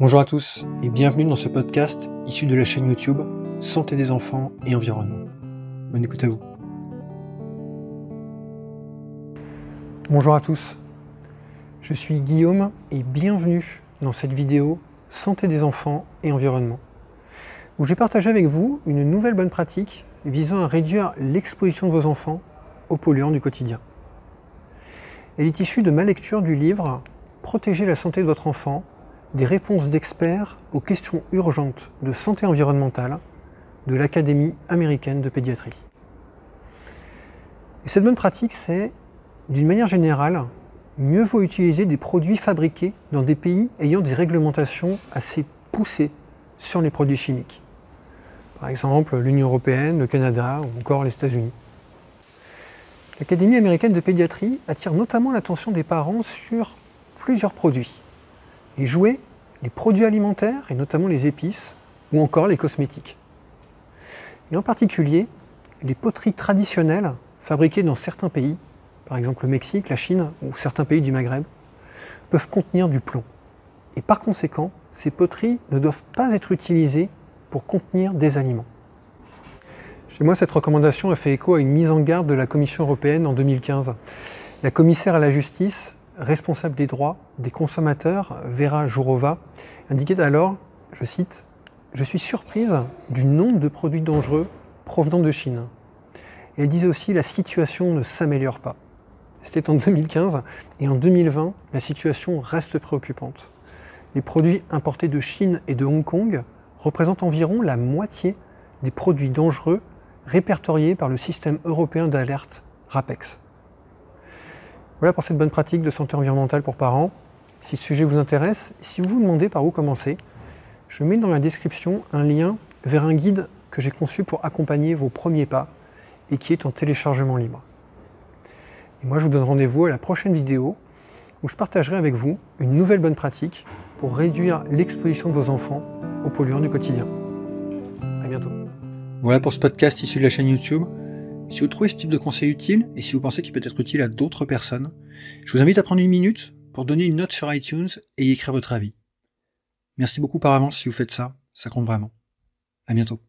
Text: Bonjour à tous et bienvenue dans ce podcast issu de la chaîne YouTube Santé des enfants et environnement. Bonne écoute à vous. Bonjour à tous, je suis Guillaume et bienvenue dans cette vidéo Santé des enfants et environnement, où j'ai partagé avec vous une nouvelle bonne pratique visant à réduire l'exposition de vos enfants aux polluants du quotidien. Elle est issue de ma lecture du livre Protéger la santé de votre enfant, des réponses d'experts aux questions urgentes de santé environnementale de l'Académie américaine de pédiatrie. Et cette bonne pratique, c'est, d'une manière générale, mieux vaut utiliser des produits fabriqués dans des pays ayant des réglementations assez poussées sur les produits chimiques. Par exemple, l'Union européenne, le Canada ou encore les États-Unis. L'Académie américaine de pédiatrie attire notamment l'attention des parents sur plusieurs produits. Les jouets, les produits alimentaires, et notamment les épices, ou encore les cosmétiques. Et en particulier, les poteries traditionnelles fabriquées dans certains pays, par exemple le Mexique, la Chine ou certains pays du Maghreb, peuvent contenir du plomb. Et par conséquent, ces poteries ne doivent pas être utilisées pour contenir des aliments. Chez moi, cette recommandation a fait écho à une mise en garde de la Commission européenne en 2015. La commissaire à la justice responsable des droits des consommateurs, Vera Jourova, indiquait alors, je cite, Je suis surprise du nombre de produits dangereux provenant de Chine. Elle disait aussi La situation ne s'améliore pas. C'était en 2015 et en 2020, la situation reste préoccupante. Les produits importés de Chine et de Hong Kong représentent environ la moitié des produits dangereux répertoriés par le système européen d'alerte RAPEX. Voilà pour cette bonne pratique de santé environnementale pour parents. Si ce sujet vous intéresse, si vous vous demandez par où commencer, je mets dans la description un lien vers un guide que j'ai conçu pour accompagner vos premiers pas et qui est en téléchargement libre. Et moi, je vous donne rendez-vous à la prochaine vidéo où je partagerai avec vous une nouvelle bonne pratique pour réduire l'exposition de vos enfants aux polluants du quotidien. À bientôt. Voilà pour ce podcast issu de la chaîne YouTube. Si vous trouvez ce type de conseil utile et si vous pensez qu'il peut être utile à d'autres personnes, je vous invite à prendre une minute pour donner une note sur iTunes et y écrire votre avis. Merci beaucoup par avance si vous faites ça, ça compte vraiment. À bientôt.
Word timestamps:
Bonjour 0.00 0.18
à 0.18 0.24
tous 0.24 0.66
et 0.82 0.88
bienvenue 0.88 1.24
dans 1.24 1.36
ce 1.36 1.48
podcast 1.48 2.10
issu 2.26 2.46
de 2.46 2.56
la 2.56 2.64
chaîne 2.64 2.88
YouTube 2.88 3.20
Santé 3.60 3.94
des 3.94 4.10
enfants 4.10 4.50
et 4.66 4.74
environnement. 4.74 5.30
Bonne 5.92 6.02
écoute 6.02 6.24
à 6.24 6.28
vous. 6.28 6.40
Bonjour 10.10 10.34
à 10.34 10.40
tous, 10.40 10.76
je 11.80 11.94
suis 11.94 12.18
Guillaume 12.18 12.72
et 12.90 13.04
bienvenue 13.04 13.82
dans 14.02 14.10
cette 14.10 14.32
vidéo 14.32 14.80
Santé 15.10 15.46
des 15.46 15.62
enfants 15.62 16.06
et 16.24 16.32
environnement, 16.32 16.80
où 17.78 17.86
j'ai 17.86 17.94
partagé 17.94 18.28
avec 18.28 18.46
vous 18.46 18.80
une 18.86 19.08
nouvelle 19.08 19.34
bonne 19.34 19.48
pratique 19.48 20.04
visant 20.24 20.58
à 20.58 20.66
réduire 20.66 21.12
l'exposition 21.20 21.86
de 21.86 21.92
vos 21.92 22.06
enfants 22.06 22.40
aux 22.88 22.96
polluants 22.96 23.30
du 23.30 23.40
quotidien. 23.40 23.78
Elle 25.38 25.46
est 25.46 25.60
issue 25.60 25.84
de 25.84 25.92
ma 25.92 26.02
lecture 26.02 26.42
du 26.42 26.56
livre 26.56 27.00
Protéger 27.42 27.86
la 27.86 27.94
santé 27.94 28.22
de 28.22 28.26
votre 28.26 28.48
enfant, 28.48 28.82
des 29.34 29.44
réponses 29.44 29.88
d'experts 29.88 30.56
aux 30.72 30.80
questions 30.80 31.22
urgentes 31.32 31.90
de 32.02 32.12
santé 32.12 32.46
environnementale 32.46 33.18
de 33.86 33.96
l'Académie 33.96 34.54
américaine 34.68 35.20
de 35.20 35.28
pédiatrie. 35.28 35.72
Et 37.84 37.88
cette 37.88 38.04
bonne 38.04 38.14
pratique, 38.14 38.52
c'est, 38.52 38.92
d'une 39.48 39.66
manière 39.66 39.88
générale, 39.88 40.44
mieux 40.96 41.24
vaut 41.24 41.42
utiliser 41.42 41.84
des 41.84 41.96
produits 41.96 42.36
fabriqués 42.36 42.92
dans 43.12 43.22
des 43.22 43.34
pays 43.34 43.68
ayant 43.80 44.00
des 44.00 44.14
réglementations 44.14 44.98
assez 45.12 45.44
poussées 45.72 46.10
sur 46.56 46.80
les 46.80 46.90
produits 46.90 47.16
chimiques. 47.16 47.60
Par 48.60 48.68
exemple, 48.68 49.18
l'Union 49.18 49.48
européenne, 49.48 49.98
le 49.98 50.06
Canada 50.06 50.60
ou 50.62 50.78
encore 50.78 51.02
les 51.02 51.10
États-Unis. 51.10 51.50
L'Académie 53.18 53.56
américaine 53.56 53.92
de 53.92 54.00
pédiatrie 54.00 54.60
attire 54.68 54.94
notamment 54.94 55.32
l'attention 55.32 55.72
des 55.72 55.82
parents 55.82 56.22
sur 56.22 56.76
plusieurs 57.18 57.52
produits. 57.52 58.00
Les 58.78 58.86
jouets, 58.86 59.20
les 59.62 59.70
produits 59.70 60.04
alimentaires, 60.04 60.62
et 60.70 60.74
notamment 60.74 61.08
les 61.08 61.26
épices, 61.26 61.74
ou 62.12 62.20
encore 62.20 62.46
les 62.46 62.56
cosmétiques. 62.56 63.16
Et 64.52 64.56
en 64.56 64.62
particulier, 64.62 65.26
les 65.82 65.94
poteries 65.94 66.32
traditionnelles 66.32 67.12
fabriquées 67.40 67.82
dans 67.82 67.94
certains 67.94 68.28
pays, 68.28 68.56
par 69.06 69.18
exemple 69.18 69.44
le 69.44 69.50
Mexique, 69.50 69.88
la 69.88 69.96
Chine 69.96 70.30
ou 70.42 70.54
certains 70.54 70.84
pays 70.84 71.00
du 71.00 71.12
Maghreb, 71.12 71.44
peuvent 72.30 72.48
contenir 72.48 72.88
du 72.88 73.00
plomb. 73.00 73.24
Et 73.96 74.02
par 74.02 74.18
conséquent, 74.18 74.70
ces 74.90 75.10
poteries 75.10 75.58
ne 75.70 75.78
doivent 75.78 76.04
pas 76.14 76.32
être 76.32 76.52
utilisées 76.52 77.08
pour 77.50 77.64
contenir 77.66 78.14
des 78.14 78.38
aliments. 78.38 78.64
Chez 80.08 80.24
moi, 80.24 80.34
cette 80.34 80.50
recommandation 80.50 81.10
a 81.10 81.16
fait 81.16 81.32
écho 81.32 81.54
à 81.54 81.60
une 81.60 81.68
mise 81.68 81.90
en 81.90 82.00
garde 82.00 82.26
de 82.26 82.34
la 82.34 82.46
Commission 82.46 82.84
européenne 82.84 83.26
en 83.26 83.32
2015. 83.32 83.94
La 84.62 84.70
commissaire 84.70 85.14
à 85.14 85.18
la 85.18 85.30
justice 85.30 85.93
responsable 86.18 86.74
des 86.74 86.86
droits 86.86 87.16
des 87.38 87.50
consommateurs, 87.50 88.40
Vera 88.44 88.86
Jourova, 88.86 89.38
indiquait 89.90 90.20
alors, 90.20 90.56
je 90.92 91.04
cite, 91.04 91.44
Je 91.92 92.04
suis 92.04 92.18
surprise 92.18 92.74
du 93.10 93.24
nombre 93.24 93.60
de 93.60 93.68
produits 93.68 94.02
dangereux 94.02 94.48
provenant 94.84 95.20
de 95.20 95.30
Chine. 95.30 95.62
Elle 96.56 96.68
disait 96.68 96.86
aussi 96.86 97.12
La 97.12 97.22
situation 97.22 97.94
ne 97.94 98.02
s'améliore 98.02 98.60
pas. 98.60 98.76
C'était 99.42 99.68
en 99.68 99.74
2015 99.74 100.42
et 100.80 100.88
en 100.88 100.94
2020, 100.94 101.52
la 101.72 101.80
situation 101.80 102.40
reste 102.40 102.78
préoccupante. 102.78 103.50
Les 104.14 104.22
produits 104.22 104.62
importés 104.70 105.08
de 105.08 105.20
Chine 105.20 105.60
et 105.68 105.74
de 105.74 105.84
Hong 105.84 106.04
Kong 106.04 106.42
représentent 106.78 107.22
environ 107.22 107.60
la 107.60 107.76
moitié 107.76 108.36
des 108.82 108.90
produits 108.90 109.30
dangereux 109.30 109.80
répertoriés 110.26 110.94
par 110.94 111.08
le 111.08 111.16
système 111.16 111.58
européen 111.64 112.08
d'alerte 112.08 112.62
RAPEX. 112.88 113.38
Voilà 115.04 115.12
pour 115.12 115.22
cette 115.22 115.36
bonne 115.36 115.50
pratique 115.50 115.82
de 115.82 115.90
santé 115.90 116.16
environnementale 116.16 116.62
pour 116.62 116.76
parents. 116.76 117.10
Si 117.60 117.76
ce 117.76 117.84
sujet 117.84 118.04
vous 118.04 118.16
intéresse, 118.16 118.72
si 118.80 119.02
vous 119.02 119.08
vous 119.10 119.20
demandez 119.20 119.50
par 119.50 119.62
où 119.62 119.70
commencer, 119.70 120.16
je 120.88 121.04
mets 121.04 121.18
dans 121.18 121.28
la 121.28 121.40
description 121.40 122.00
un 122.14 122.22
lien 122.22 122.56
vers 122.86 123.04
un 123.04 123.12
guide 123.12 123.48
que 123.70 123.82
j'ai 123.82 123.90
conçu 123.90 124.24
pour 124.24 124.42
accompagner 124.46 124.94
vos 124.94 125.10
premiers 125.10 125.44
pas 125.44 125.68
et 126.30 126.38
qui 126.38 126.54
est 126.54 126.64
en 126.64 126.70
téléchargement 126.70 127.36
libre. 127.36 127.60
Et 129.02 129.06
moi, 129.06 129.18
je 129.18 129.24
vous 129.24 129.28
donne 129.28 129.42
rendez-vous 129.42 129.84
à 129.84 129.90
la 129.90 129.98
prochaine 129.98 130.32
vidéo 130.32 130.74
où 131.42 131.50
je 131.50 131.54
partagerai 131.54 131.96
avec 131.96 132.14
vous 132.14 132.38
une 132.58 132.72
nouvelle 132.72 133.00
bonne 133.00 133.14
pratique 133.14 133.66
pour 133.98 134.16
réduire 134.16 134.64
l'exposition 134.70 135.28
de 135.28 135.34
vos 135.34 135.50
enfants 135.50 135.82
aux 136.24 136.30
polluants 136.30 136.60
du 136.60 136.70
quotidien. 136.70 137.06
À 138.22 138.26
bientôt. 138.26 138.48
Voilà 139.20 139.38
pour 139.38 139.52
ce 139.52 139.58
podcast 139.58 140.02
issu 140.02 140.16
de 140.16 140.22
la 140.22 140.30
chaîne 140.30 140.48
YouTube. 140.48 140.84
Si 141.50 141.60
vous 141.60 141.68
trouvez 141.68 141.88
ce 141.88 141.94
type 141.94 142.10
de 142.10 142.18
conseil 142.18 142.50
utile 142.50 142.88
et 142.96 143.02
si 143.02 143.12
vous 143.12 143.20
pensez 143.20 143.42
qu'il 143.42 143.52
peut 143.52 143.60
être 143.62 143.78
utile 143.78 144.02
à 144.02 144.08
d'autres 144.08 144.44
personnes, 144.44 144.92
je 145.44 145.52
vous 145.52 145.62
invite 145.62 145.78
à 145.78 145.82
prendre 145.82 146.00
une 146.00 146.10
minute 146.10 146.54
pour 146.72 146.84
donner 146.84 147.04
une 147.04 147.16
note 147.16 147.32
sur 147.32 147.52
iTunes 147.52 147.88
et 148.16 148.26
y 148.26 148.32
écrire 148.32 148.52
votre 148.52 148.72
avis. 148.72 148.94
Merci 149.96 150.20
beaucoup 150.20 150.40
par 150.40 150.52
avance 150.52 150.76
si 150.76 150.88
vous 150.88 150.94
faites 150.94 151.12
ça, 151.12 151.36
ça 151.52 151.70
compte 151.70 151.86
vraiment. 151.86 152.12
À 152.86 152.94
bientôt. 152.94 153.20